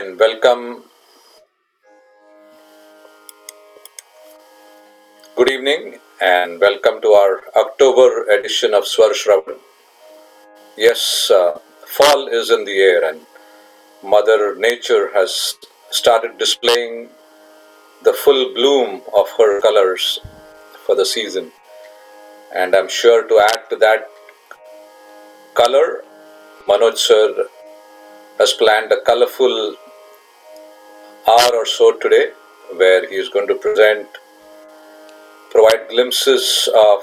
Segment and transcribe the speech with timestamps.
[0.00, 0.82] and welcome.
[5.36, 9.58] Good evening and welcome to our October edition of Swar Shravan.
[10.76, 13.20] Yes, uh, fall is in the air and
[14.02, 15.58] Mother Nature has
[15.92, 17.08] started displaying
[18.02, 20.18] the full bloom of her colors
[20.84, 21.52] for the season.
[22.52, 24.10] And I'm sure to add to that
[25.54, 26.02] color,
[26.66, 27.46] Manoj sir
[28.38, 29.76] has planned a colorful
[31.28, 32.30] hour or so today
[32.76, 34.06] where he is going to present,
[35.50, 37.00] provide glimpses of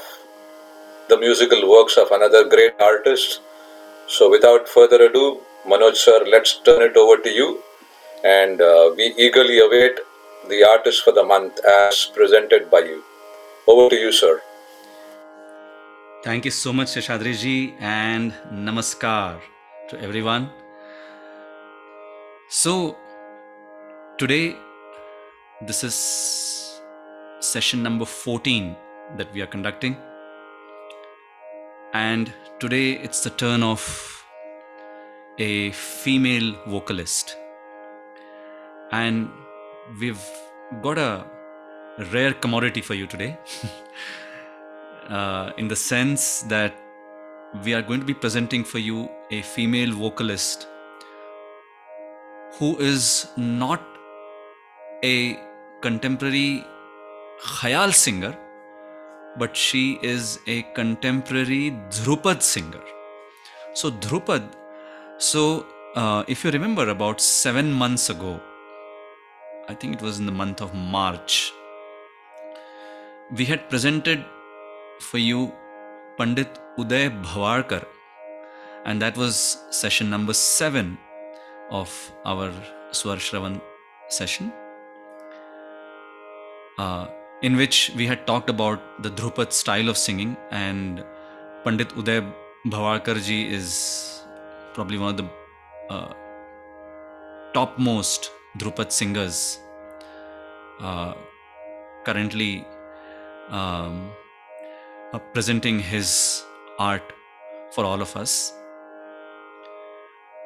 [1.10, 3.42] the musical works of another great artist.
[4.08, 7.62] So, without further ado, Manoj sir, let's turn it over to you
[8.24, 10.00] and uh, we eagerly await
[10.50, 13.04] the artist for the month as presented by you.
[13.68, 14.42] Over to you, sir.
[16.24, 19.40] Thank you so much, Sheshadri and namaskar
[19.90, 20.50] to everyone.
[22.50, 22.98] So,
[24.18, 24.56] today,
[25.62, 26.82] this is
[27.40, 28.76] session number 14
[29.18, 29.98] that we are conducting,
[31.94, 34.26] and today it's the turn of
[35.38, 37.38] a female vocalist,
[38.92, 39.30] and
[40.00, 40.26] we've
[40.82, 41.26] got a
[42.12, 43.38] rare commodity for you today.
[45.10, 46.74] uh, in the sense that
[47.64, 50.68] we are going to be presenting for you a female vocalist
[52.58, 53.91] who is not
[55.04, 55.40] a
[55.82, 56.64] contemporary
[57.44, 58.38] khayal singer,
[59.38, 62.84] but she is a contemporary Dhrupad singer.
[63.74, 64.54] So, Dhrupad,
[65.18, 68.40] so uh, if you remember about seven months ago,
[69.70, 71.54] I think it was in the month of March,
[73.32, 74.26] we had presented
[75.00, 75.54] for you
[76.18, 77.86] Pandit Uday Bhawalkar,
[78.86, 80.98] and that was session number seven
[81.70, 81.90] of
[82.26, 82.52] our
[82.92, 83.62] Swar Shravan
[84.10, 84.52] session,
[86.78, 87.08] uh,
[87.42, 91.04] in which we had talked about the Dhrupad style of singing, and
[91.64, 92.32] Pandit Uday
[92.66, 94.24] Bhawalkar ji is
[94.74, 95.30] probably one of the
[95.90, 96.14] uh,
[97.54, 99.60] topmost Dhrupad singers
[100.80, 101.14] uh,
[102.06, 102.66] currently.
[103.50, 104.12] Um,
[105.14, 106.44] uh, presenting his
[106.80, 107.14] art
[107.72, 108.54] for all of us.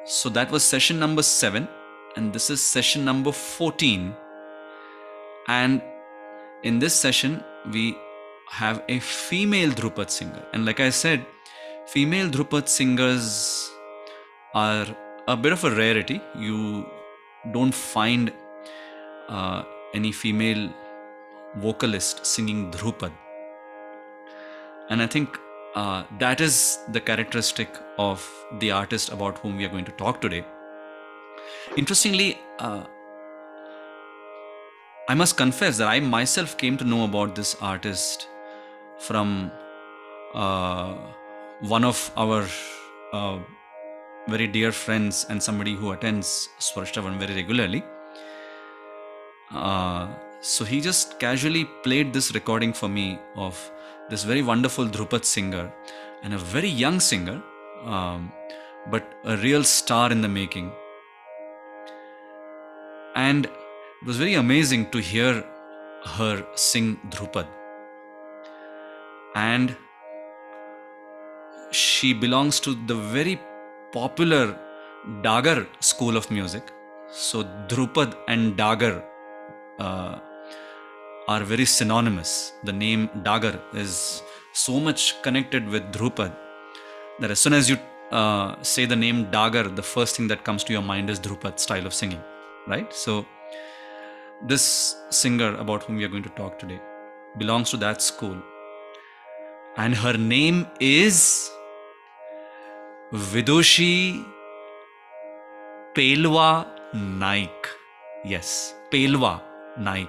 [0.04, 1.68] So that was session number seven,
[2.16, 4.14] and this is session number 14.
[5.48, 5.82] And
[6.62, 7.96] in this session, we
[8.50, 10.44] have a female Dhrupad singer.
[10.52, 11.26] And like I said,
[11.86, 13.70] female Dhrupad singers
[14.54, 14.86] are
[15.28, 16.20] a bit of a rarity.
[16.36, 16.86] You
[17.52, 18.32] don't find
[19.28, 19.64] uh,
[19.94, 20.72] any female
[21.56, 23.12] vocalist singing Dhrupad.
[24.88, 25.38] And I think
[25.74, 27.68] uh, that is the characteristic
[27.98, 28.28] of
[28.60, 30.44] the artist about whom we are going to talk today.
[31.76, 32.84] Interestingly, uh,
[35.08, 38.28] I must confess that I myself came to know about this artist
[38.98, 39.52] from
[40.34, 40.96] uh,
[41.60, 42.44] one of our
[43.12, 43.38] uh,
[44.26, 47.84] very dear friends and somebody who attends Swarshravan very regularly.
[49.52, 50.08] Uh,
[50.40, 53.70] so he just casually played this recording for me of
[54.10, 55.72] this very wonderful Dhrupad singer
[56.24, 57.40] and a very young singer,
[57.84, 58.32] um,
[58.90, 60.72] but a real star in the making.
[63.14, 63.48] And
[64.06, 65.44] it was very amazing to hear
[66.04, 67.48] her sing Dhrupad.
[69.34, 69.76] And
[71.72, 73.40] she belongs to the very
[73.90, 74.56] popular
[75.24, 76.70] Dagar school of music.
[77.10, 79.02] So Dhrupad and Dagar
[79.80, 80.20] uh,
[81.26, 82.52] are very synonymous.
[82.62, 84.22] The name Dagar is
[84.52, 86.32] so much connected with Dhrupad
[87.18, 87.76] that as soon as you
[88.12, 91.58] uh, say the name Dagar, the first thing that comes to your mind is Dhrupad
[91.58, 92.22] style of singing,
[92.68, 92.92] right?
[92.92, 93.26] So,
[94.44, 96.80] this singer about whom we are going to talk today
[97.38, 98.36] belongs to that school,
[99.76, 101.50] and her name is
[103.12, 104.24] Vidushi
[105.94, 107.68] Pelwa Naik.
[108.24, 109.40] Yes, Pelwa
[109.78, 110.08] Naik.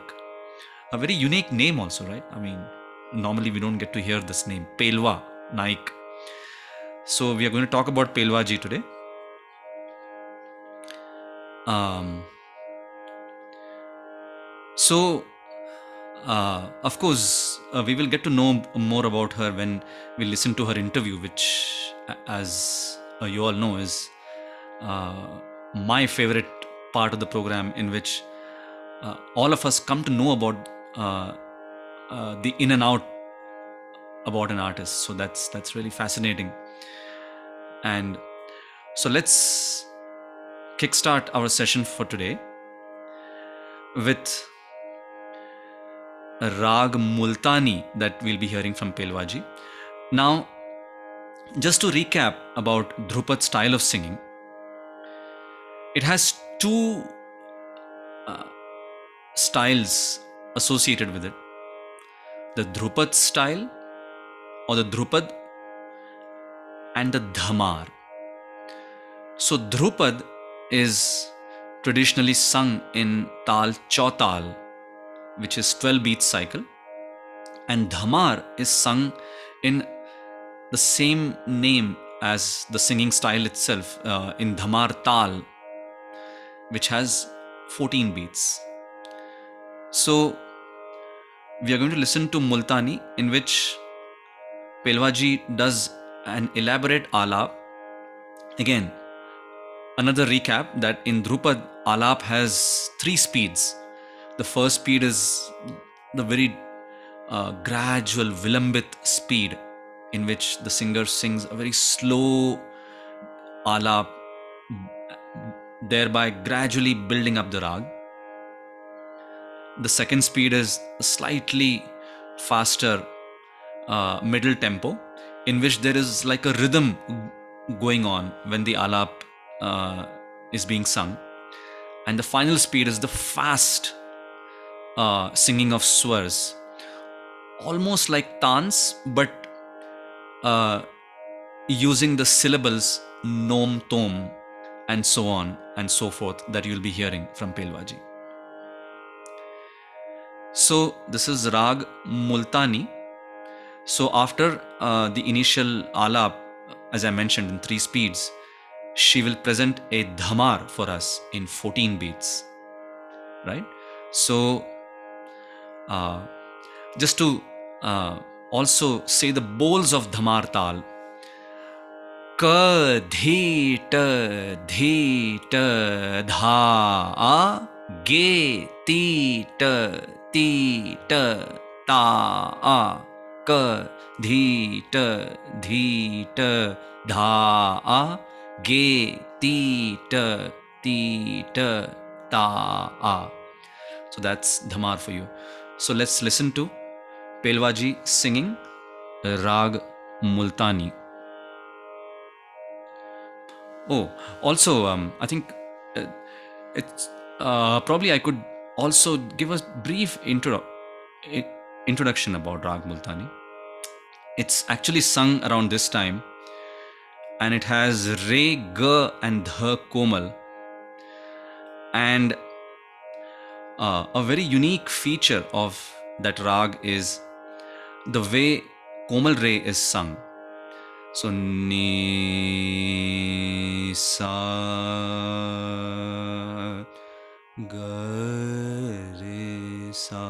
[0.94, 2.24] A very unique name also right?
[2.32, 2.60] I mean
[3.14, 5.22] normally we don't get to hear this name pelwa
[5.54, 5.92] naik.
[7.06, 8.82] So we are going to talk about pelwa ji today.
[11.66, 12.24] Um,
[14.78, 15.26] so
[16.26, 19.84] uh, of course uh, we will get to know more about her when
[20.18, 21.92] we listen to her interview which
[22.28, 24.10] as uh, you all know is
[24.82, 25.28] uh,
[25.74, 26.48] my favorite
[26.94, 28.22] part of the program in which
[29.02, 31.34] uh, all of us come to know about uh,
[32.42, 33.06] the in and out
[34.28, 35.02] about an artist.
[35.06, 36.52] So that's that's really fascinating.
[37.84, 38.18] And
[38.96, 39.86] so let's
[40.78, 42.40] kickstart our session for today
[43.96, 44.48] with
[46.42, 49.44] rag multani that we'll be hearing from Pelwaji.
[50.12, 50.48] Now,
[51.60, 54.18] just to recap about Dhrupad style of singing,
[55.96, 57.04] it has two
[58.28, 58.44] uh,
[59.36, 60.20] styles
[60.56, 61.34] associated with it
[62.56, 63.70] the Dhrupad style
[64.68, 65.32] or the Dhrupad
[66.96, 67.88] and the Dhamar.
[69.38, 70.24] So, Dhrupad
[70.72, 71.32] is
[71.84, 74.56] traditionally sung in Tal Chautal,
[75.38, 76.64] which is 12 beat cycle,
[77.70, 79.14] and Dhamar is sung
[79.64, 79.86] in
[80.72, 85.42] the same name as the singing style itself uh, in Dhamar Tal,
[86.70, 87.30] which has
[87.70, 88.60] 14 beats.
[89.92, 90.38] So,
[91.64, 93.76] we are going to listen to Multani, in which
[94.86, 95.90] Pelwaji does
[96.26, 97.52] an elaborate alap.
[98.60, 98.92] Again,
[99.98, 103.76] another recap that in Dhrupad, alap has three speeds.
[104.38, 105.52] The first speed is
[106.14, 106.56] the very
[107.30, 109.58] uh, gradual Vilambit speed,
[110.14, 112.62] in which the singer sings a very slow
[113.66, 114.08] alap,
[115.90, 117.84] thereby gradually building up the rag.
[119.82, 121.84] The second speed is slightly
[122.38, 123.04] faster
[123.88, 125.00] uh, middle tempo,
[125.48, 126.96] in which there is like a rhythm
[127.80, 129.10] going on when the alap
[129.62, 130.06] uh,
[130.54, 131.18] is being sung.
[132.06, 133.94] And the final speed is the fast
[134.98, 136.56] uh, singing of swars,
[137.60, 139.32] almost like tans, but
[140.44, 140.82] uh,
[141.68, 144.30] using the syllables nom tom
[144.90, 148.00] and so on and so forth that you'll be hearing from Pelwaji.
[150.54, 152.88] So this is Rag Multani.
[153.86, 156.36] So after uh, the initial alap,
[156.94, 158.32] as I mentioned in three speeds,
[158.96, 162.44] she will present a dhamar for us in 14 beats.
[163.46, 163.66] Right?
[164.12, 164.66] So
[165.88, 166.20] uh,
[166.98, 167.42] just to
[167.82, 168.20] uh,
[168.52, 170.84] also say the bols of dhamar tal.
[172.38, 174.06] Ka dhi ta
[174.72, 175.66] dhi ta
[176.32, 177.68] dha a
[178.06, 179.74] ge ti ta
[180.32, 181.24] ti ta
[181.88, 182.04] ta
[182.62, 182.82] a.
[183.46, 183.62] Ka
[184.22, 185.06] dhi ta
[185.62, 186.52] dhi ta
[187.08, 187.32] dha
[188.00, 188.02] a
[188.64, 190.26] ge ti ta
[190.84, 191.00] ti
[191.54, 191.70] ta
[192.30, 192.46] ta
[193.02, 193.18] a.
[194.12, 195.28] So that's dhamar for you
[195.78, 196.70] so let's listen to
[197.44, 198.56] pelwaji singing
[199.44, 199.82] rag
[200.24, 200.92] multani.
[203.90, 204.10] Oh
[204.42, 205.54] also um, i think
[205.96, 206.06] uh,
[206.76, 207.10] it's
[207.40, 208.42] uh, probably i could
[208.78, 210.64] also give a brief intro
[211.88, 213.30] introduction about rag multani.
[214.38, 216.22] It's actually sung around this time
[217.40, 220.34] and it has re ga and dha komal.
[221.94, 222.36] And
[223.80, 225.80] uh, a very unique feature of
[226.20, 227.20] that rag is
[228.08, 228.64] the way
[229.10, 230.18] komal re is sung.
[231.14, 231.84] So ni
[233.94, 234.34] sa
[237.68, 238.04] ga
[239.22, 240.24] re sa.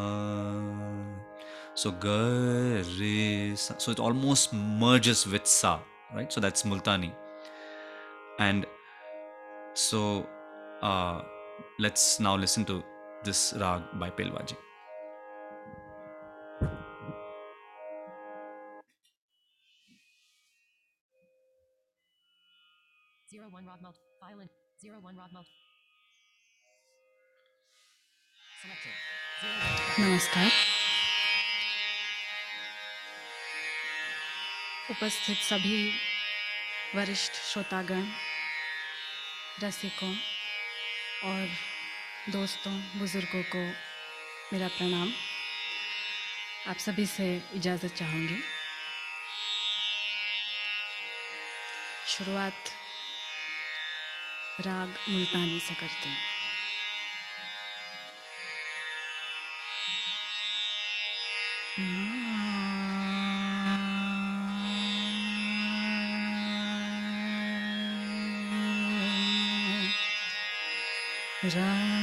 [1.73, 3.77] So ga re sa.
[3.77, 5.79] So it almost merges with sa
[6.13, 6.31] right?
[6.31, 7.11] So that's multani.
[8.39, 8.65] And
[9.73, 10.27] so
[10.81, 11.21] uh,
[11.79, 12.83] let's now listen to
[13.27, 14.55] this rag by pelwaji
[23.29, 23.97] Zero one rod mult.
[24.21, 24.49] Violin.
[24.81, 25.49] Zero one rod mult.
[28.61, 28.95] Selected.
[29.99, 30.51] नमस्कार
[34.91, 35.77] उपस्थित सभी
[36.95, 38.03] वरिष्ठ श्रोतागण
[39.63, 40.13] रसिकों
[41.31, 41.47] और
[42.27, 43.59] दोस्तों, बुज़ुर्गों को
[44.51, 45.13] मेरा प्रणाम
[46.65, 48.39] आप सभी से इजाज़त चाहूँगी
[52.05, 52.69] शुरुआत
[54.59, 56.25] राग मुल्तानी से करते हैं
[71.43, 71.96] Right.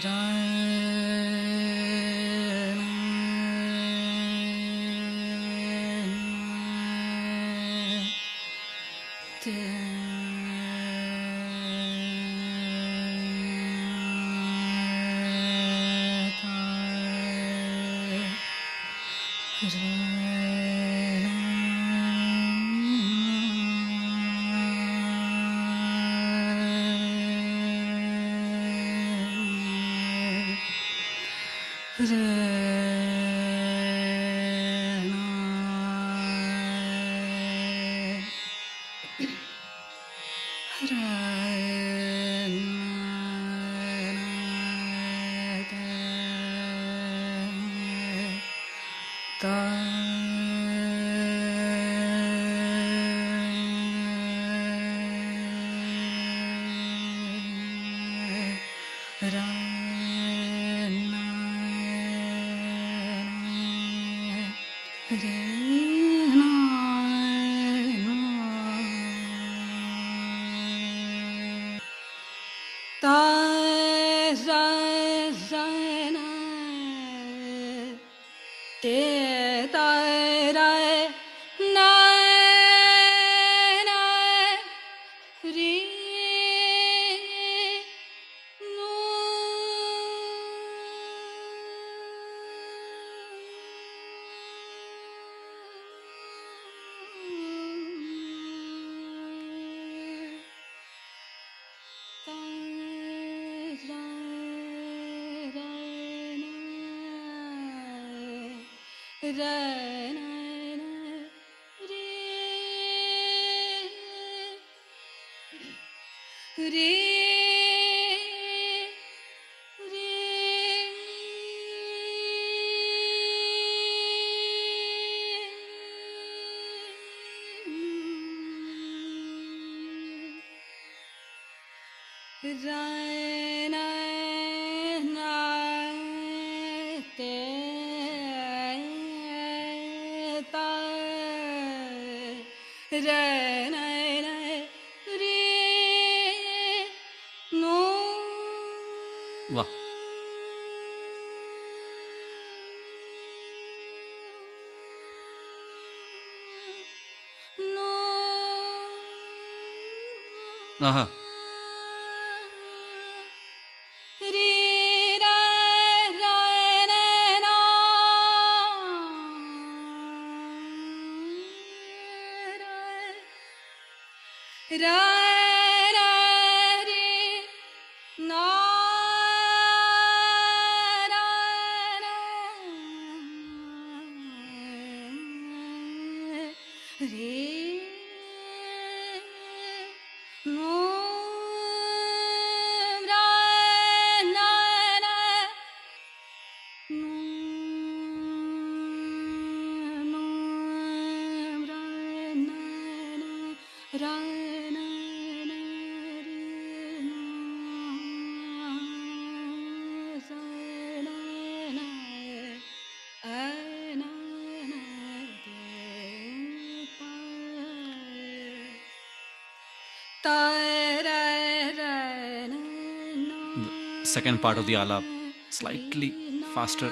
[0.00, 0.49] I don't
[109.38, 110.29] वाह
[160.80, 161.19] Aha.
[224.10, 225.04] Second part of the alap
[225.50, 226.10] slightly
[226.54, 226.90] faster.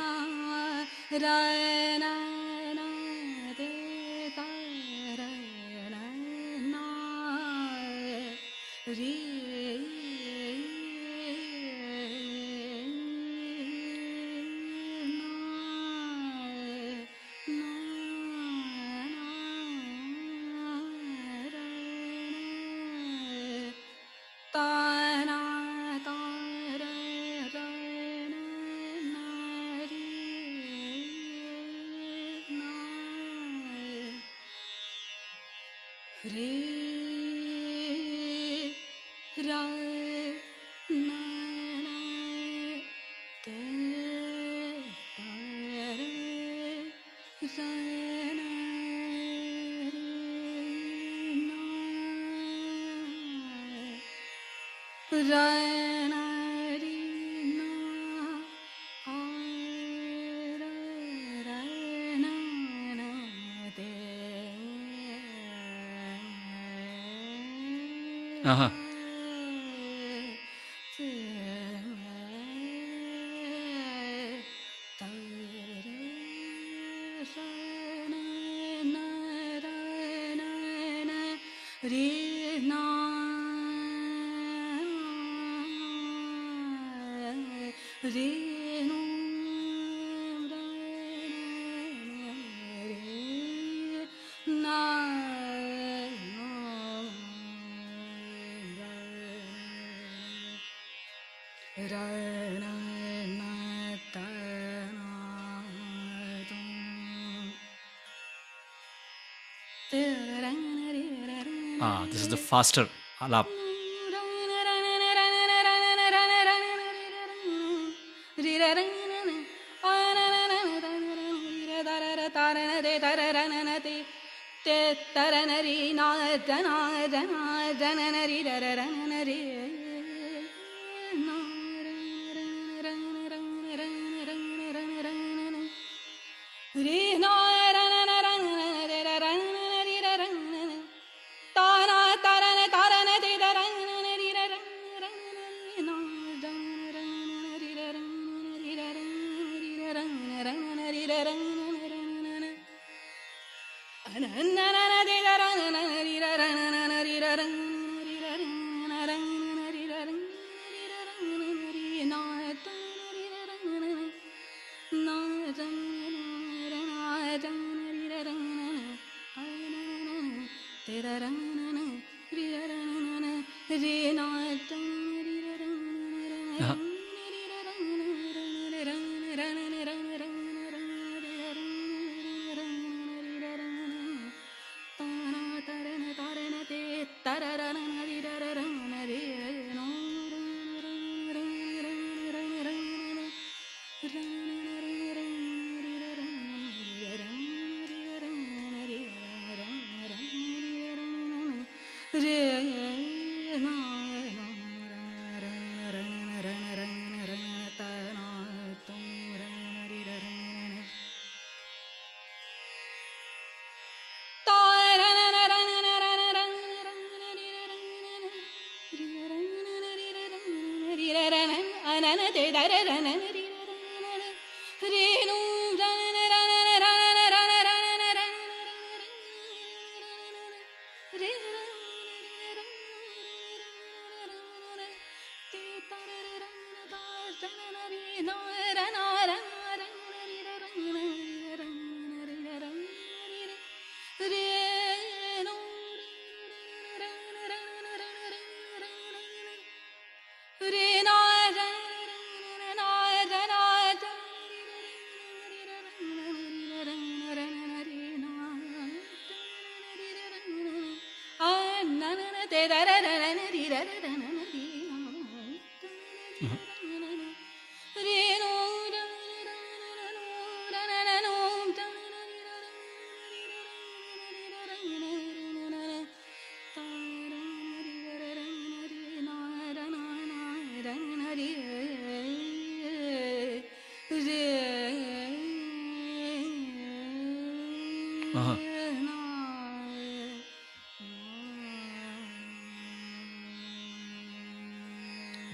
[81.89, 82.29] Read.
[112.29, 112.89] the faster
[113.21, 113.58] Alap.
[173.71, 174.78] रे नाथ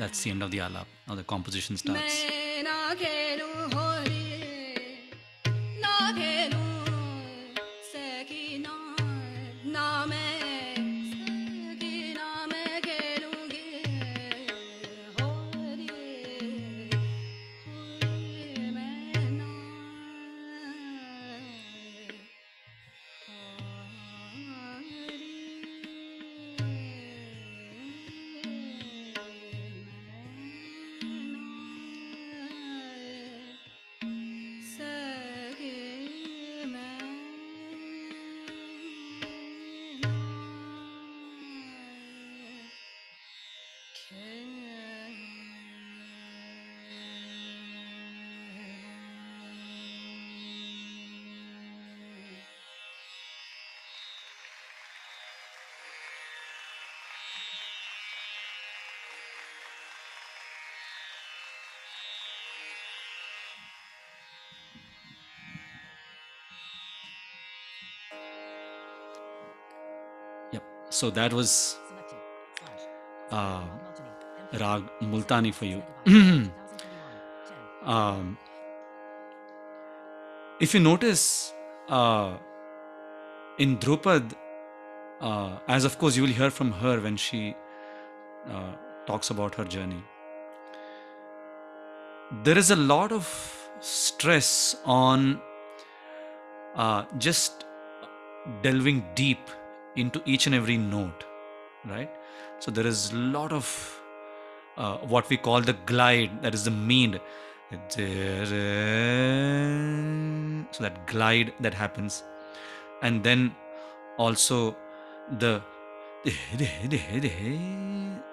[0.05, 0.85] That's the end of the alap.
[1.09, 2.27] Now the composition starts.
[70.95, 71.77] So that was
[73.33, 73.65] uh,
[74.53, 75.83] Rag Multani for you.
[77.85, 78.39] um,
[80.61, 81.53] if you notice
[81.89, 82.37] uh,
[83.59, 84.35] in Dhrupad,
[85.21, 87.57] uh, as of course you will hear from her when she
[88.49, 88.71] uh,
[89.07, 90.05] talks about her journey,
[92.45, 93.27] there is a lot of
[93.81, 95.41] stress on
[96.77, 97.65] uh, just
[98.63, 99.41] delving deep
[99.97, 101.25] into each and every note,
[101.87, 102.11] right?
[102.59, 104.01] So there is a lot of
[104.77, 107.21] uh, what we call the glide, that is the meend.
[107.91, 108.07] So
[110.81, 112.23] that glide that happens,
[113.03, 113.55] and then
[114.19, 114.77] also
[115.39, 115.63] the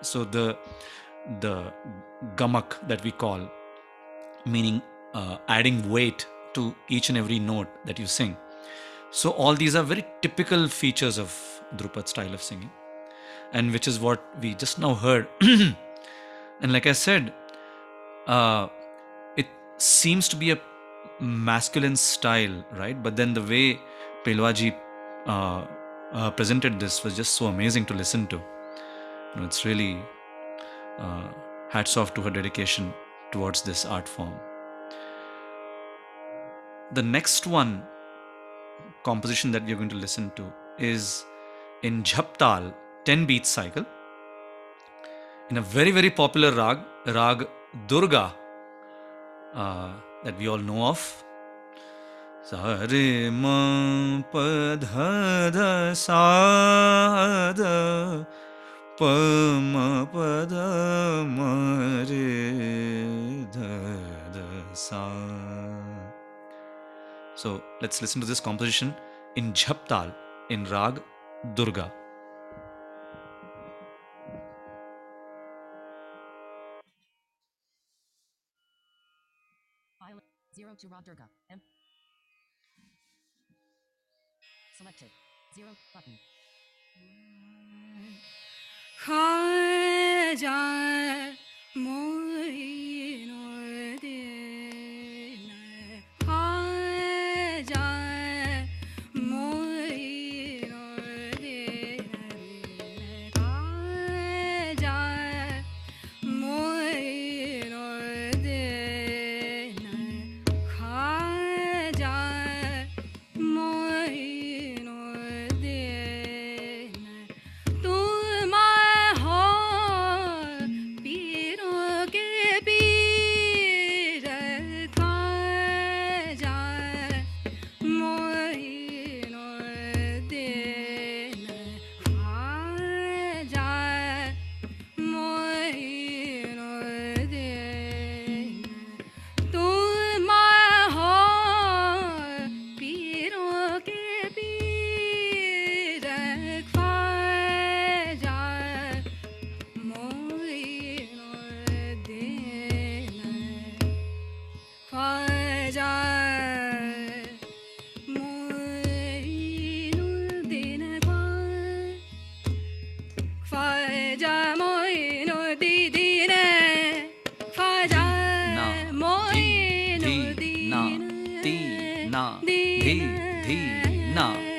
[0.02, 0.58] so the
[1.40, 1.74] the
[2.36, 3.50] gamak that we call
[4.46, 4.82] meaning
[5.14, 8.38] uh, adding weight to each and every note that you sing
[9.12, 11.34] so all these are very typical features of
[11.76, 12.72] dhrupad style of singing.
[13.54, 15.28] And which is what we just now heard.
[16.62, 17.34] And like i said
[18.28, 18.68] uh,
[19.36, 19.48] it
[19.78, 20.60] seems to be a
[21.20, 23.02] masculine style right?
[23.02, 23.80] But then the way
[24.24, 24.76] pelwaji
[25.26, 25.66] uh,
[26.14, 28.36] uh, presented this was just so amazing to listen to.
[28.36, 29.98] You know, it's really
[31.00, 31.30] uh,
[31.70, 32.94] hats off to her dedication
[33.32, 34.34] towards this art form.
[36.94, 37.84] The next one
[39.04, 41.26] composition that we're going to listen to is
[41.84, 42.74] in Jhaptal
[43.06, 43.86] 10 beat cycle.
[45.50, 47.48] In a very very popular rag rag
[47.88, 48.34] Durga
[49.54, 49.92] uh,
[50.24, 51.02] that we all know of.
[52.44, 58.26] Sa re ma pa dha dha sa da
[58.98, 59.14] pa
[59.74, 61.54] ma pa dha ma
[62.10, 63.74] re dha
[64.34, 65.06] dha sa
[67.42, 68.94] so let's listen to this composition
[69.36, 70.14] in Jhaptal
[70.52, 71.02] in Rag
[71.56, 71.92] Durga.
[79.98, 80.22] File
[80.56, 81.28] 0 to Rod Durga.
[81.50, 81.60] M.
[84.78, 85.10] Selected.
[85.56, 86.14] 0 button.
[89.04, 90.60] Khaja
[91.76, 92.11] moinor
[170.02, 170.90] ディーナ
[171.44, 174.51] ディーナディーディーナ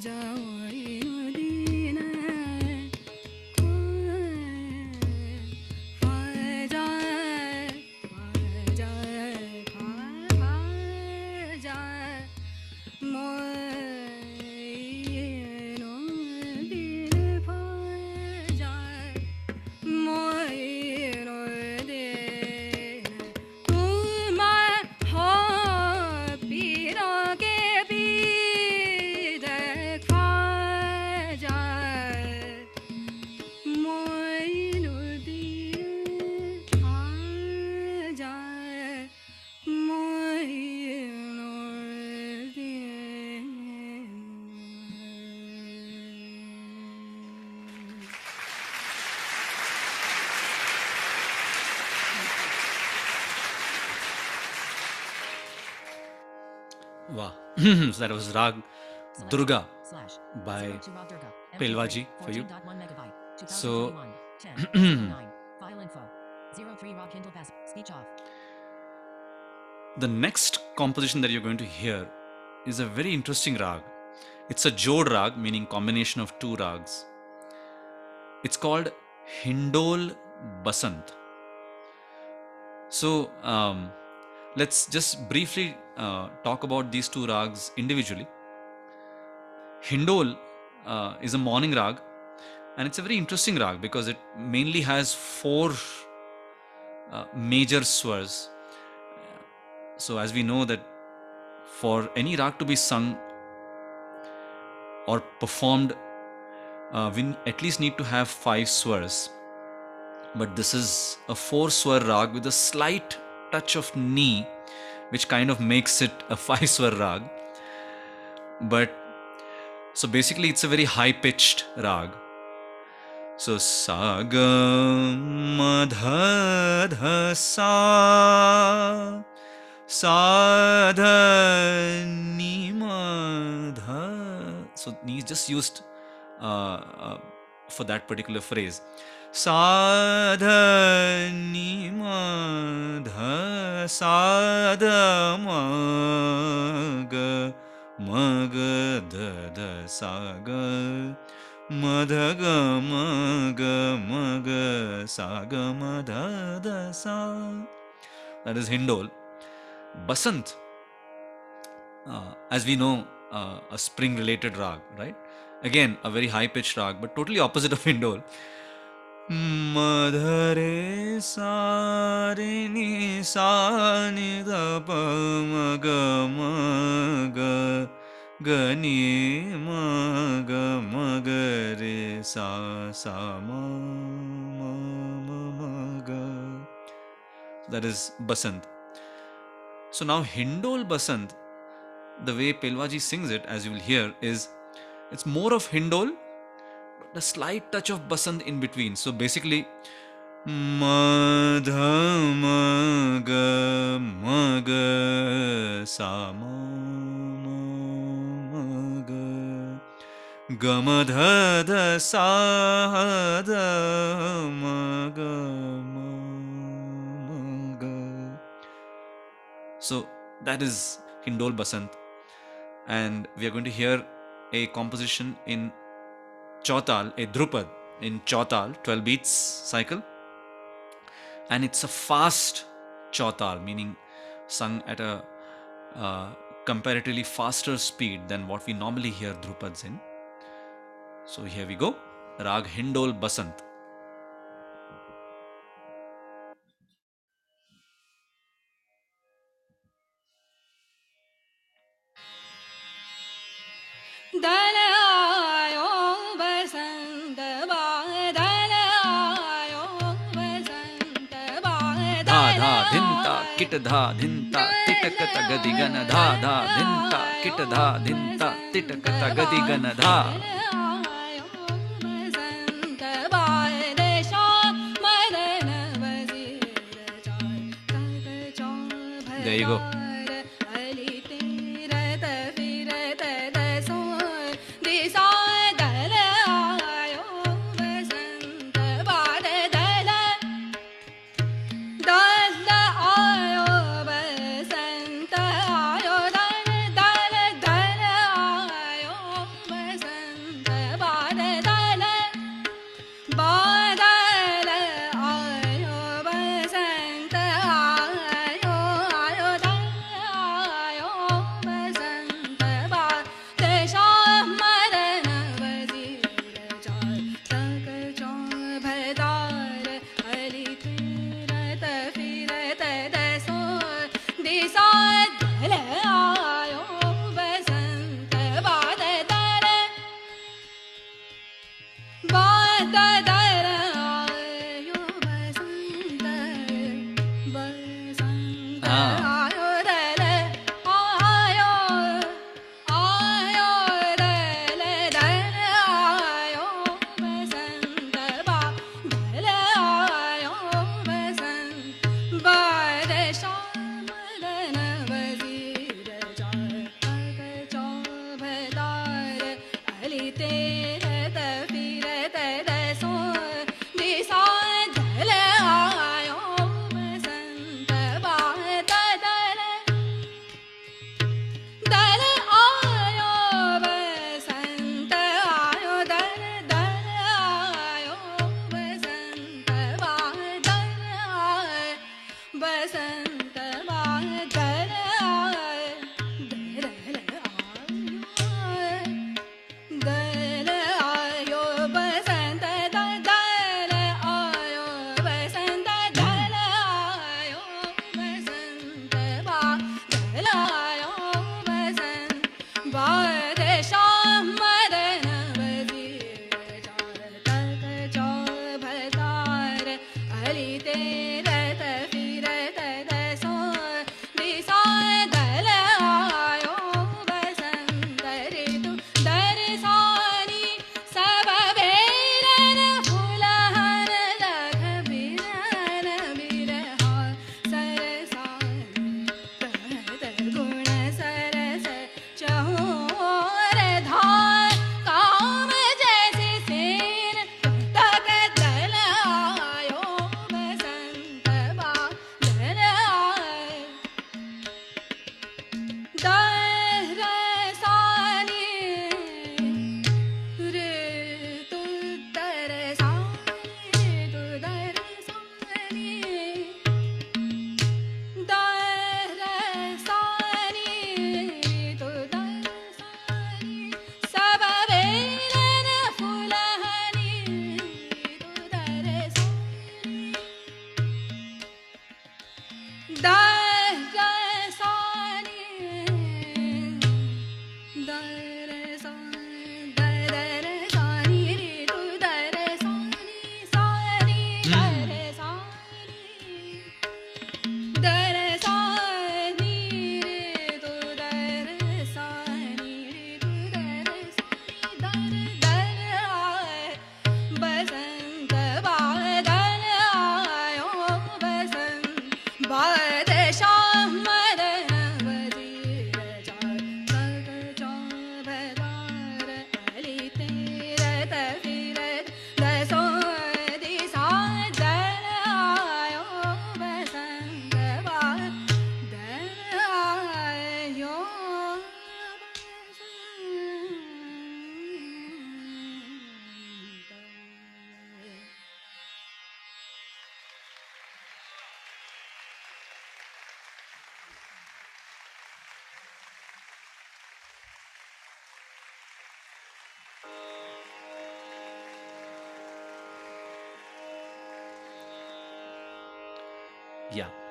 [0.00, 0.29] जा
[57.92, 58.54] so that was Rag
[59.28, 59.66] Durga
[60.46, 60.78] by.
[61.58, 62.46] Pelvaji for you.
[63.46, 65.28] So- 2021, 10, 09.
[65.60, 66.00] File info.
[66.78, 67.50] 03 Rob Kindle Pass.
[67.66, 68.06] Speech off.
[69.98, 72.08] The next composition that you're going to hear
[72.66, 73.82] is a very interesting rag.
[74.48, 77.04] It's a Jod rag, meaning combination of two rags.
[78.44, 78.90] It's called
[79.42, 80.16] Hindol
[80.64, 81.12] Basant.
[82.88, 83.90] So um,
[84.56, 88.26] let's just briefly uh, talk about these two rags individually.
[89.82, 90.36] Hindol
[90.86, 91.98] uh, is a morning rag,
[92.76, 95.72] and it's a very interesting rag because it mainly has four
[97.12, 98.48] uh, major swars.
[99.96, 100.80] So, as we know that
[101.66, 103.16] for any rag to be sung
[105.06, 105.94] or performed,
[106.92, 109.30] uh, we at least need to have five swars.
[110.34, 113.18] But this is a four swar rag with a slight
[113.52, 114.46] touch of ni,
[115.10, 117.22] which kind of makes it a five rag.
[118.60, 118.90] But
[119.94, 122.10] so basically, it's a very high pitched rag.
[123.36, 124.48] So sa ga
[125.58, 129.22] ma dha dha sa
[129.86, 134.02] sa dha ni ma dha.
[134.74, 135.80] So he's just used
[136.40, 137.18] uh, uh,
[137.68, 138.82] for that particular phrase.
[139.32, 147.52] Sa dha ni ma dha sa dha ma ga
[148.00, 151.14] ma ga da da sa ga
[151.70, 157.16] ma dha ga ma ga ma ga sa ga ma dha da sa.
[158.44, 159.12] That is Hindol.
[160.08, 160.56] Basant,
[162.04, 165.14] uh, as we know, uh, a spring related rag, right?
[165.62, 168.24] Again, a very high pitched rag, but totally opposite of Hindol.
[169.30, 171.20] Re
[182.24, 183.62] sa sa ma
[184.58, 184.72] ma
[185.22, 186.24] ma ma ga.
[187.70, 188.64] That is Basant.
[189.92, 191.36] So now Hindol Basant,
[192.24, 194.48] the way Pelvaji sings it, as you will hear, is
[195.12, 196.16] it's more of Hindol,
[197.14, 198.96] a slight touch of Basant in between.
[198.96, 199.66] So basically,
[200.46, 206.46] Madha Maga Maga Sa Ma
[207.44, 207.58] Ma
[208.52, 209.80] Maga
[210.50, 215.34] Gamadha Da Sa Da Maga
[215.94, 216.08] Ma
[217.28, 218.38] Maga
[219.78, 220.06] so
[220.44, 221.90] that is Hindol Basant.
[222.88, 224.04] And we are going to hear
[224.52, 225.72] a composition in
[226.62, 227.68] Chautal, a Dhrupad
[228.00, 230.02] in Chautal, 12 beats cycle.
[231.48, 232.66] And it's a fast
[233.12, 233.96] Chautal, meaning
[234.46, 235.24] sung at a
[235.96, 236.32] uh,
[236.64, 239.98] comparatively faster speed than what we normally hear Dhrupads in.
[241.24, 241.96] So here we go.
[242.38, 243.62] Rag Hindol Basant.
[254.42, 254.79] दल
[263.60, 269.92] किट धा धिंता तिटक तगदि गन धा धा धिंता किट धा धिंता तिटक तगदि गन
[270.00, 270.16] धा
[279.44, 279.89] There you go.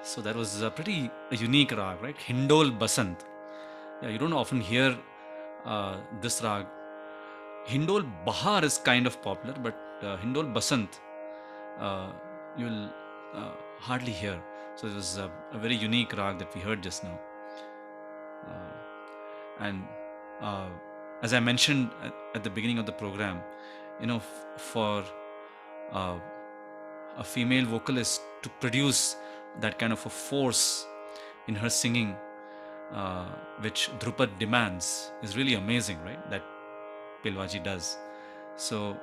[0.02, 2.16] So that was a pretty unique rag, right?
[2.18, 3.18] Hindol Basant.
[4.02, 4.98] Yeah, you don't often hear
[5.66, 6.66] uh, this rag.
[7.68, 11.00] Hindol Bahar is kind of popular, but uh, Hindol Basant
[11.80, 12.12] uh,
[12.58, 12.90] you'll
[13.34, 14.42] uh, hardly hear.
[14.76, 17.20] So it was a, a, very unique rag that we heard just now.
[18.48, 19.84] Uh, and
[20.42, 20.70] uh,
[21.22, 23.42] as I mentioned at, at, the beginning of the program,
[24.00, 24.22] you know,
[24.58, 25.04] for
[25.92, 29.18] a female vocalist to produce
[29.62, 30.86] that kind of a force
[31.48, 32.16] in her singing,
[32.94, 33.28] uh,
[33.62, 36.30] which Dhrupad demands, is really amazing, right?
[36.30, 36.44] That
[37.24, 37.98] Pelvaji does.
[38.56, 38.98] So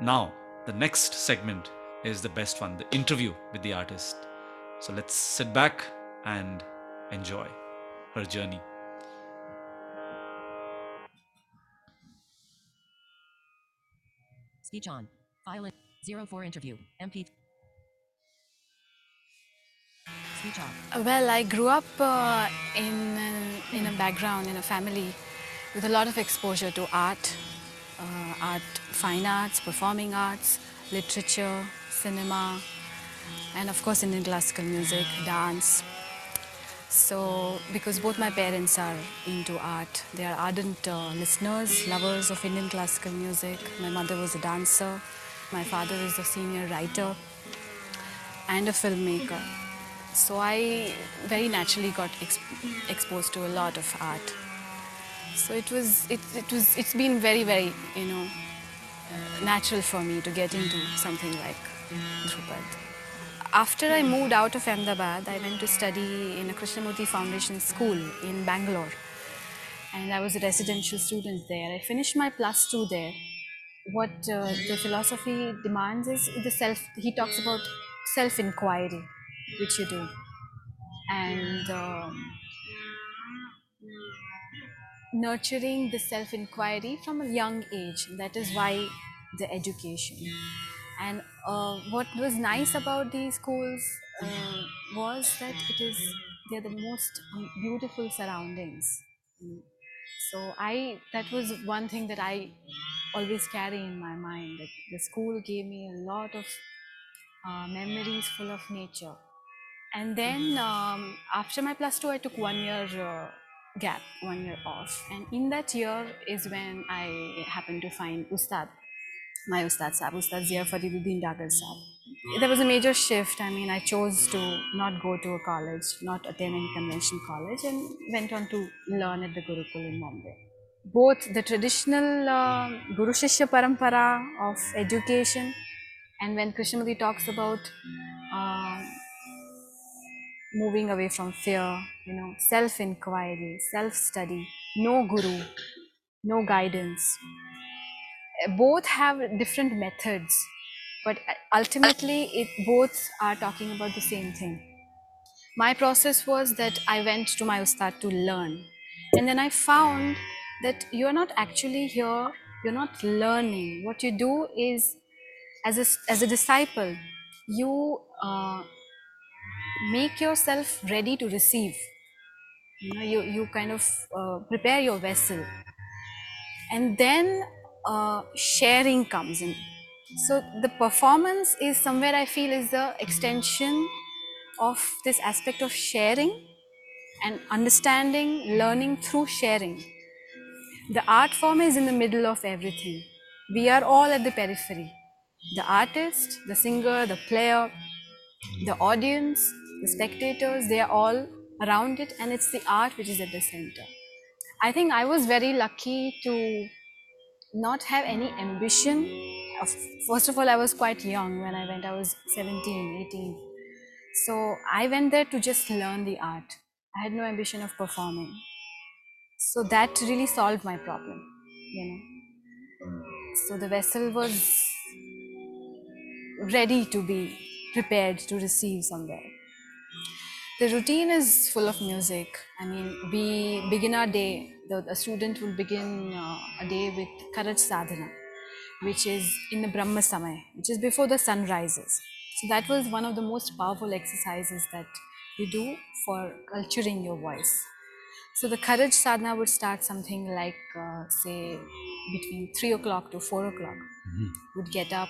[0.00, 0.32] now
[0.66, 1.70] the next segment
[2.04, 4.16] is the best one, the interview with the artist.
[4.80, 5.84] So let's sit back
[6.24, 6.62] and
[7.10, 7.48] enjoy
[8.14, 8.60] her journey.
[14.62, 15.08] Speech on.
[15.44, 15.72] File in.
[16.26, 16.76] 04 interview.
[17.02, 17.26] MP.
[21.04, 25.14] Well, I grew up uh, in an, in a background in a family
[25.74, 27.36] with a lot of exposure to art,
[27.98, 30.58] uh, art, fine arts, performing arts,
[30.92, 32.60] literature, cinema,
[33.56, 35.82] and of course Indian classical music, dance.
[36.88, 42.42] So, because both my parents are into art, they are ardent uh, listeners, lovers of
[42.44, 43.58] Indian classical music.
[43.80, 45.00] My mother was a dancer,
[45.52, 47.14] my father is a senior writer
[48.48, 49.67] and a filmmaker.
[50.24, 50.92] So I
[51.26, 52.38] very naturally got ex-
[52.88, 54.34] exposed to a lot of art.
[55.34, 58.24] So it was, it, it was, it's been very, very, you know,
[59.12, 61.56] uh, natural for me to get into something like
[62.26, 62.64] Dhrupad.
[63.52, 67.98] After I moved out of Ahmedabad, I went to study in a Krishnamurti Foundation school
[68.22, 68.92] in Bangalore.
[69.94, 71.74] And I was a residential student there.
[71.74, 73.12] I finished my plus two there.
[73.92, 77.60] What uh, the philosophy demands is the self, he talks about
[78.14, 79.02] self inquiry,
[79.60, 80.08] which you do.
[81.10, 82.32] And um,
[85.12, 88.06] nurturing the self inquiry from a young age.
[88.18, 88.88] That is why
[89.38, 90.16] the education.
[91.00, 93.82] And uh, what was nice about these schools
[94.22, 94.62] uh,
[94.96, 95.96] was that it is
[96.50, 97.20] they're the most
[97.62, 99.00] beautiful surroundings.
[100.30, 102.52] So I that was one thing that I
[103.14, 104.58] always carry in my mind.
[104.60, 106.46] That the school gave me a lot of
[107.46, 109.16] uh, memories full of nature.
[109.94, 113.30] And then um, after my plus two, I took one year uh,
[113.78, 115.04] gap, one year off.
[115.10, 118.68] And in that year is when I happened to find Ustad,
[119.48, 121.78] my Ustad Sahab, Ustad Zia Fariduddin Dagar Sahab.
[122.40, 123.40] There was a major shift.
[123.40, 127.64] I mean, I chose to not go to a college, not attend any conventional college,
[127.64, 130.34] and went on to learn at the Gurukul in Mumbai.
[130.84, 135.54] Both the traditional uh, Guru Shishya Parampara of education,
[136.20, 137.58] and when Krishnamurti talks about
[138.34, 138.82] uh,
[140.58, 141.66] moving away from fear,
[142.06, 144.46] you know, self inquiry, self study,
[144.76, 145.42] no guru,
[146.24, 147.18] no guidance.
[148.56, 150.34] Both have different methods,
[151.04, 151.18] but
[151.54, 154.62] ultimately, it both are talking about the same thing.
[155.56, 158.64] My process was that I went to my ustad to learn,
[159.16, 160.16] and then I found
[160.62, 162.32] that you're not actually here,
[162.64, 163.84] you're not learning.
[163.84, 164.96] What you do is,
[165.64, 166.96] as a, as a disciple,
[167.48, 168.64] you uh,
[169.92, 171.76] make yourself ready to receive.
[172.80, 173.84] You know you, you kind of
[174.16, 175.44] uh, prepare your vessel.
[176.70, 177.42] And then
[177.86, 179.54] uh, sharing comes in.
[180.26, 183.74] So the performance is somewhere i feel is the extension
[184.58, 186.30] of this aspect of sharing
[187.24, 189.84] and understanding learning through sharing.
[190.90, 193.02] The art form is in the middle of everything.
[193.54, 194.90] We are all at the periphery.
[195.56, 197.70] The artist the singer the player
[198.66, 199.52] the audience,
[199.82, 201.26] the spectators, they are all
[201.62, 203.84] around it, and it's the art which is at the center.
[204.62, 206.68] I think I was very lucky to
[207.54, 209.08] not have any ambition.
[210.06, 213.36] First of all, I was quite young when I went, I was 17, 18.
[214.26, 216.56] So I went there to just learn the art.
[216.96, 218.34] I had no ambition of performing.
[219.38, 221.22] So that really solved my problem,
[221.72, 221.98] you know.
[223.46, 224.64] So the vessel was
[226.52, 227.38] ready to be
[227.74, 229.22] prepared to receive somewhere.
[230.60, 232.36] The routine is full of music.
[232.58, 237.08] I mean, we begin our day, the, a student will begin uh, a day with
[237.34, 238.08] Kharaj Sadhana,
[238.82, 242.00] which is in the Brahma Samay, which is before the sun rises.
[242.40, 244.86] So that was one of the most powerful exercises that
[245.38, 247.64] you do for culturing your voice.
[248.34, 251.58] So the kharaj sadhana would start something like, uh, say,
[252.12, 253.76] between three o'clock to four o'clock.
[254.56, 255.08] Would get up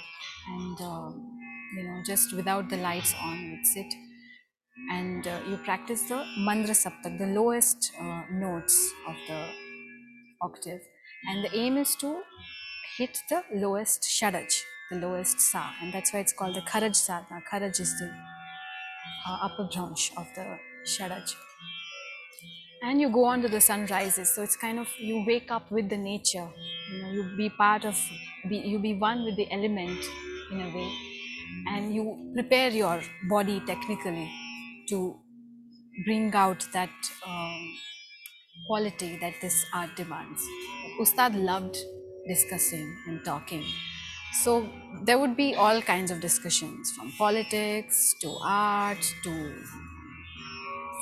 [0.49, 1.38] and, um,
[1.76, 3.94] you know, just without the lights on, would sit
[4.91, 6.18] and uh, you practice the
[6.49, 9.41] mandra saptak, the lowest uh, notes of the
[10.41, 10.81] octave.
[11.29, 12.22] And the aim is to
[12.97, 17.43] hit the lowest shadaj, the lowest sa, and that's why it's called the kharaj sadhana.
[17.51, 18.09] Kharaj is the
[19.29, 21.37] uh, upper branch of the shadaj
[22.83, 25.70] and you go on to the sun rises so it's kind of you wake up
[25.70, 26.49] with the nature.
[26.93, 27.99] You know you be part of
[28.49, 30.05] be, you be one with the element
[30.53, 30.93] in a way.
[31.68, 34.31] And you prepare your body technically
[34.89, 35.20] to
[36.05, 36.91] bring out that
[37.26, 37.76] um,
[38.66, 40.43] quality that this art demands.
[41.01, 41.76] Ustad loved
[42.28, 43.64] discussing and talking.
[44.43, 44.68] So
[45.05, 49.64] there would be all kinds of discussions from politics to art to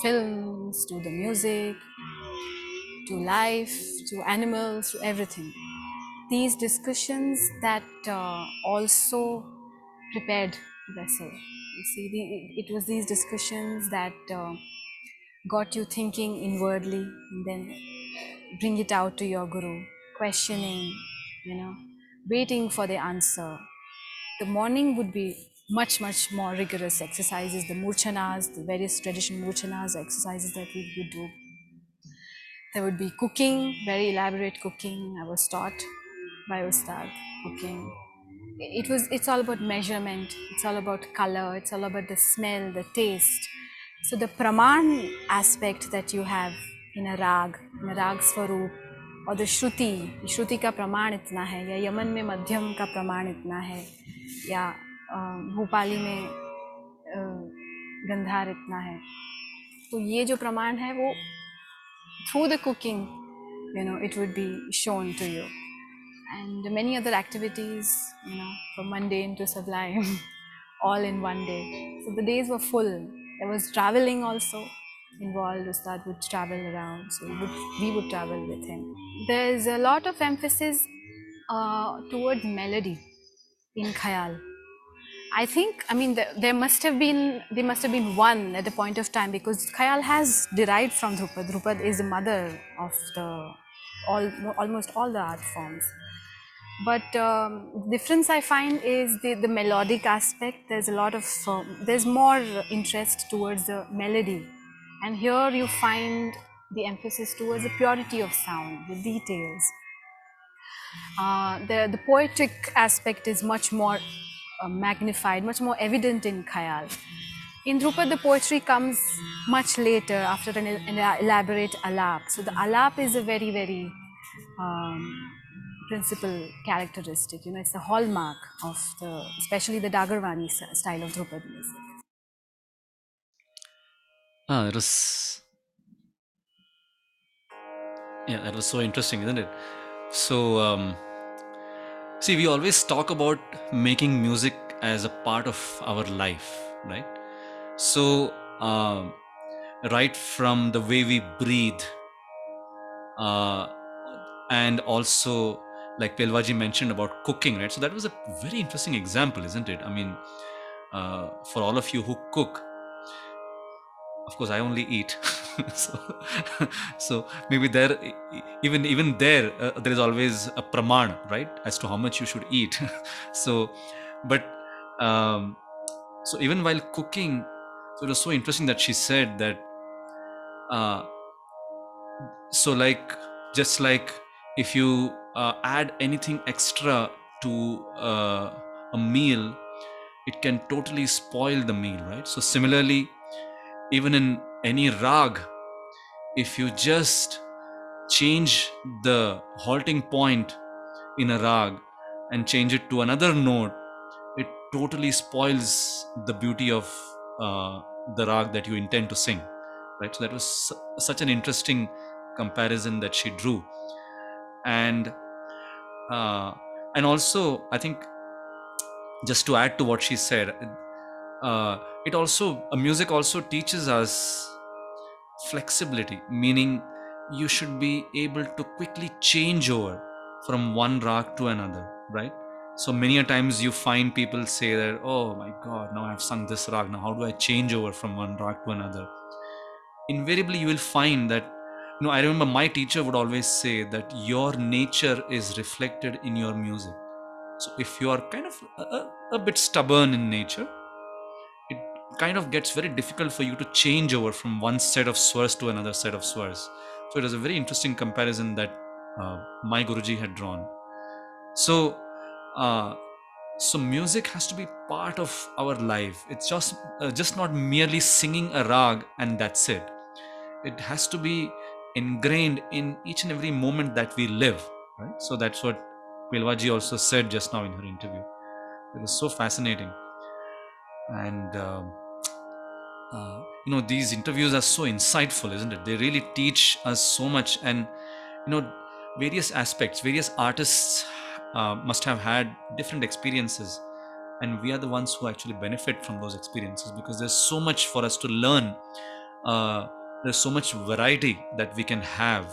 [0.03, 1.77] films to the music
[3.09, 3.77] to life
[4.09, 5.53] to animals to everything.
[6.31, 9.45] These discussions that uh, also
[10.13, 10.57] prepared
[10.95, 11.31] vessel.
[11.31, 14.55] You see, the, it was these discussions that uh,
[15.49, 17.81] got you thinking inwardly and then
[18.61, 19.85] bring it out to your guru,
[20.17, 20.95] questioning,
[21.45, 21.75] you know,
[22.29, 23.59] waiting for the answer.
[24.41, 29.97] The morning would be much, much more rigorous exercises, the murchanas, the various traditional murchanas,
[29.97, 31.29] exercises that we would do.
[32.75, 35.19] There would be cooking, very elaborate cooking.
[35.21, 35.73] I was taught
[36.49, 37.11] by Ustad
[37.43, 38.06] cooking.
[38.59, 39.07] It was.
[39.11, 40.35] It's all about measurement.
[40.53, 41.57] It's all about color.
[41.57, 43.49] It's all about the smell, the taste.
[44.03, 46.53] So the praman aspect that you have
[46.95, 48.71] in a rag, in a rag swaroop,
[49.29, 53.59] और the श्रुति श्रुति का प्रमाण इतना है या Yemen में मध्यम का प्रमाण इतना
[53.61, 53.81] है
[54.51, 54.67] या
[55.11, 55.17] अ,
[56.03, 57.23] में अ,
[58.11, 58.99] गंधार इतना है
[59.91, 61.13] तो ये जो प्रमाण है वो
[62.31, 63.01] through the cooking
[63.79, 64.47] you know it would be
[64.83, 65.43] shown to you
[66.33, 70.19] and many other activities, you know, from mundane to sublime,
[70.83, 72.03] all in one day.
[72.05, 73.09] So the days were full.
[73.41, 74.65] There was traveling also
[75.21, 75.69] involved.
[75.69, 77.51] Ustad would travel around, so we would,
[77.81, 78.95] we would travel with him.
[79.29, 80.87] There's a lot of emphasis
[81.49, 82.99] uh, towards melody
[83.75, 84.39] in Khayal.
[85.37, 88.65] I think, I mean, there, there must have been there must have been one at
[88.65, 91.51] the point of time because Khayal has derived from Dhrupad.
[91.51, 93.53] Dhrupad is the mother of the
[94.09, 95.85] all almost all the art forms.
[96.85, 100.69] But um, difference I find is the, the melodic aspect.
[100.69, 102.39] There's a lot of um, there's more
[102.71, 104.47] interest towards the melody,
[105.03, 106.35] and here you find
[106.75, 109.63] the emphasis towards the purity of sound, the details.
[111.19, 113.99] Uh, the the poetic aspect is much more
[114.63, 116.87] uh, magnified, much more evident in Khayal.
[117.65, 119.01] In Dhrupad, the poetry comes
[119.49, 122.29] much later after an, an elaborate alap.
[122.29, 123.91] So the alap is a very, very
[124.61, 125.33] um,
[125.89, 127.47] principal characteristic.
[127.47, 131.77] You know, it's the hallmark of the, especially the Dagarwani style of Dhrupad music.
[134.49, 135.43] Ah, that was.
[138.29, 139.49] Yeah, that was so interesting, isn't it?
[140.11, 140.97] So, um,
[142.21, 143.39] see, we always talk about
[143.73, 147.07] making music as a part of our life, right?
[147.77, 149.15] So, um,
[149.91, 151.83] right from the way we breathe,
[153.19, 153.69] uh,
[154.51, 155.61] and also
[155.99, 157.73] like Pelvaji mentioned about cooking, right?
[157.73, 159.81] So that was a very interesting example, isn't it?
[159.85, 160.17] I mean,
[160.93, 162.63] uh, for all of you who cook,
[164.27, 165.17] of course, I only eat,
[165.75, 165.99] so
[166.99, 167.99] so maybe there,
[168.63, 172.27] even even there, uh, there is always a praman, right, as to how much you
[172.27, 172.81] should eat.
[173.33, 173.71] so,
[174.25, 174.45] but
[175.01, 175.57] um,
[176.25, 177.45] so even while cooking,
[177.97, 179.63] so it was so interesting that she said that.
[180.71, 181.05] Uh,
[182.51, 183.13] so like
[183.55, 184.13] just like
[184.57, 187.11] if you uh, add anything extra
[187.43, 188.51] to uh,
[188.95, 189.55] a meal
[190.27, 192.27] it can totally spoil the meal right?
[192.27, 193.11] So similarly
[193.93, 195.39] even in any rag
[196.37, 197.41] if you just
[198.11, 198.71] change
[199.03, 200.57] the halting point
[201.19, 201.75] in a rag
[202.33, 203.73] and change it to another note
[204.37, 206.87] it totally spoils the beauty of
[207.41, 207.81] uh,
[208.17, 209.41] the rag that you intend to sing
[210.01, 210.15] right?
[210.15, 211.89] So that was su- such an interesting
[212.37, 213.65] comparison that she drew.
[214.67, 215.13] And
[216.11, 216.53] uh,
[216.95, 218.05] and also i think
[219.27, 220.55] just to add to what she said
[221.43, 224.51] uh, it also music also teaches us
[225.51, 226.83] flexibility meaning
[227.33, 230.03] you should be able to quickly change over
[230.47, 232.33] from one rag to another right?
[232.77, 236.47] So many a times you find people say that oh my god now i've sung
[236.47, 239.09] this rag now how do i change over from one rag to another?
[240.09, 241.51] Invariably you will find that
[242.01, 246.55] know i remember my teacher would always say that your nature is reflected in your
[246.55, 246.95] music.
[247.59, 250.69] So if you are kind of a, a, a bit stubborn in nature
[251.71, 251.79] it
[252.19, 255.55] kind of gets very difficult for you to change over from one set of swars
[255.57, 256.69] to another set of swars.
[257.11, 258.79] So it was a very interesting comparison that
[259.19, 260.67] uh, my guruji had drawn.
[261.55, 261.97] So
[262.57, 262.95] uh,
[263.59, 266.27] so music has to be part of our life.
[266.29, 269.83] It's just uh, just not merely singing a rag and that's it.
[270.65, 271.51] It has to be
[271.97, 274.63] ingrained in each and every moment that we live
[274.99, 275.23] right?
[275.23, 275.83] So that's what
[276.33, 278.23] Pelvaji also said just now in her interview.
[278.95, 279.91] It was so fascinating.
[281.09, 281.93] And um,
[283.13, 285.85] uh, you know these interviews are so insightful isn't it?
[285.85, 287.59] They really teach us so much.
[287.63, 287.87] And
[288.47, 288.73] you know
[289.19, 291.07] various aspects various artists
[291.55, 293.81] uh, must have had different experiences.
[294.43, 297.87] And we are the ones who actually benefit from those experiences because there's so much
[297.87, 298.75] for us to learn.
[299.47, 299.87] Uh,
[300.23, 302.47] there's so much variety that we can have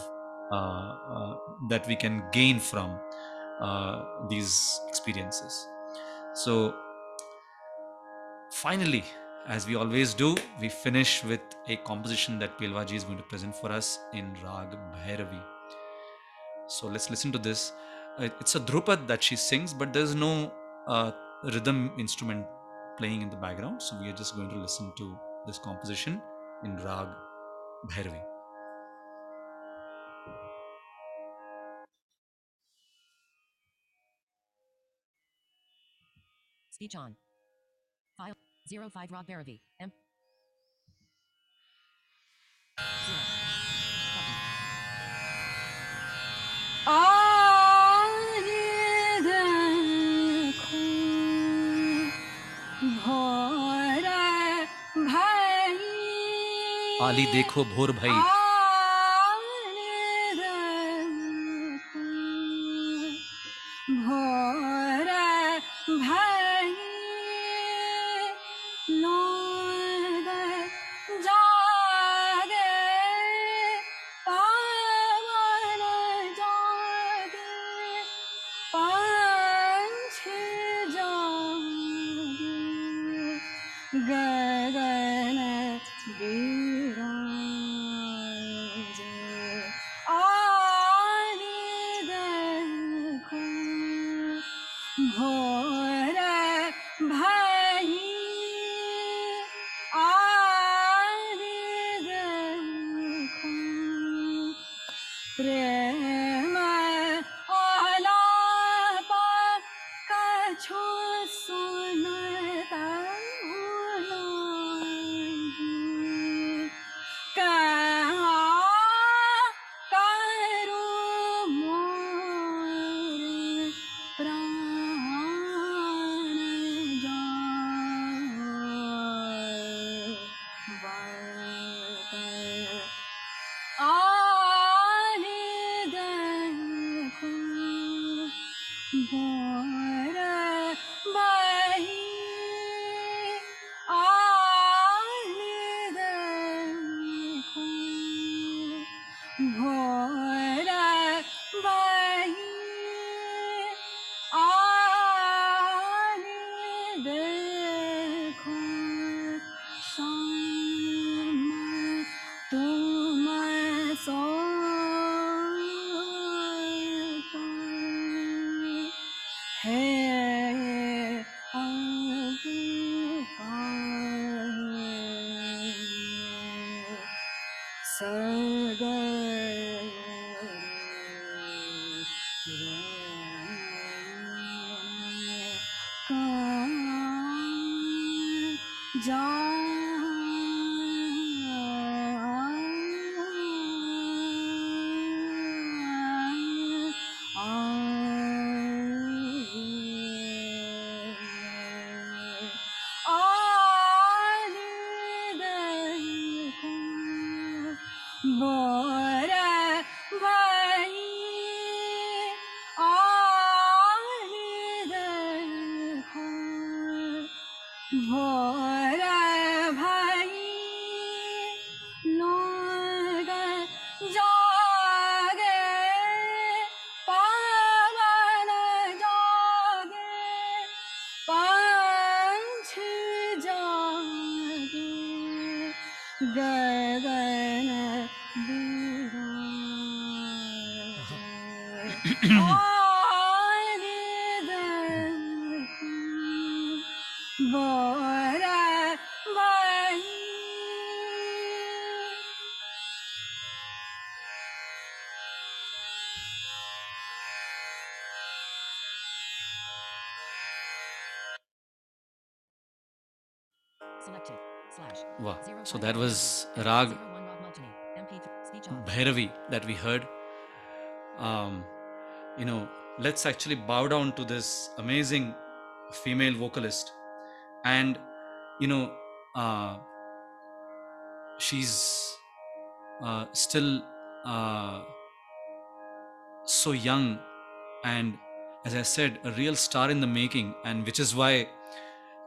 [0.52, 1.36] uh, uh,
[1.70, 3.00] that we can gain from
[3.60, 5.68] uh, these experiences.
[6.34, 6.76] So
[8.52, 9.04] finally
[9.48, 13.56] as we always do we finish with a composition that Pelvaji is going to present
[13.56, 15.42] for us in Rag Bhairavi.
[16.68, 17.74] So let's listen to this.
[18.20, 20.52] Uh, it's a dhrupad that she sings but there's no
[20.88, 21.12] uh,
[21.46, 22.46] rhythm instrument
[22.98, 26.22] playing in the background so we are just going to listen to this composition
[26.64, 27.08] in Rag
[27.88, 28.24] Bhairavi
[36.84, 37.16] Speech on.
[38.18, 38.34] File
[38.90, 39.62] 05 Rob Baravi.
[39.80, 39.92] M.
[57.04, 58.43] आली देखो भोर भई।
[242.04, 242.74] Wow
[265.64, 266.48] so that was.
[266.58, 267.72] Rag Zero one Rob Multany.
[267.98, 268.48] MP3.
[268.48, 268.84] Speech on.
[268.86, 270.08] Bhairavi that we heard.
[271.18, 271.64] Um,
[272.38, 272.68] you know,
[273.00, 275.34] let's actually bow down to this amazing
[275.92, 276.92] female vocalist.
[277.66, 278.00] And,
[278.60, 278.92] you know,
[279.36, 279.78] uh,
[281.38, 282.16] she's
[283.02, 283.82] uh, still
[284.26, 284.84] uh,
[286.46, 287.20] so young
[287.86, 288.18] and
[288.66, 291.48] as i said a real star in the making and which is why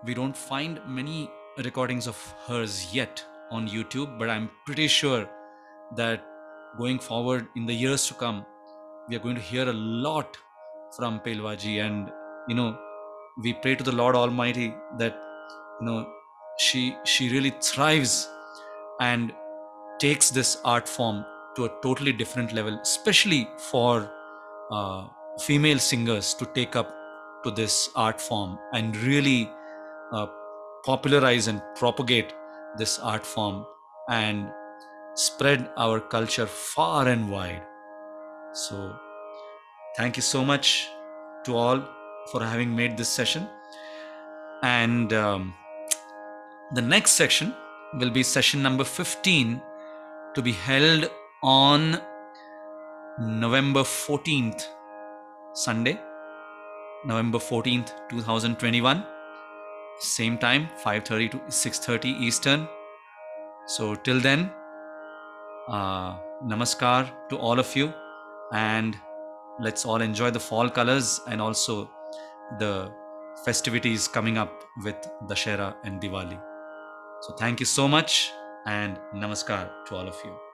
[0.05, 1.31] we don't find many
[1.65, 5.29] recordings of hers yet on youtube but i'm pretty sure
[5.97, 6.25] that
[6.79, 8.45] going forward in the years to come
[9.09, 10.37] we are going to hear a lot
[10.97, 12.11] from Pelvaji and
[12.49, 12.77] you know
[13.43, 15.17] we pray to the lord almighty that
[15.81, 16.07] you know
[16.59, 18.29] she she really thrives
[19.01, 19.33] and
[19.99, 24.11] takes this art form to a totally different level especially for
[24.71, 25.07] uh,
[25.41, 26.95] female singers to take up
[27.45, 29.51] to this art form and really
[30.13, 30.27] uh,
[30.85, 32.33] popularize and propagate
[32.79, 33.65] this art form
[34.09, 34.49] and
[35.15, 37.63] spread our culture far and wide
[38.57, 38.77] so
[39.97, 40.89] thank you so much
[41.45, 41.81] to all
[42.33, 43.47] for having made this session
[44.63, 45.55] and um,
[46.75, 47.55] the next section
[48.01, 49.61] will be session number 15
[50.35, 51.11] to be held
[51.43, 52.01] on
[53.19, 54.67] November 14th,
[55.55, 55.99] Sunday,
[57.07, 59.05] November 14th, 2021.
[59.99, 62.69] Same time, 5:30 to 6:30 Eastern.
[63.67, 64.51] So till then,
[65.69, 67.93] uh, namaskar to all of you,
[68.53, 68.97] and
[69.61, 71.91] let's all enjoy the fall colors and also
[72.59, 72.93] the
[73.45, 74.97] festivities coming up with
[75.29, 76.41] Dashera and Diwali.
[77.23, 78.31] So thank you so much
[78.67, 80.46] and namaskar to all of you.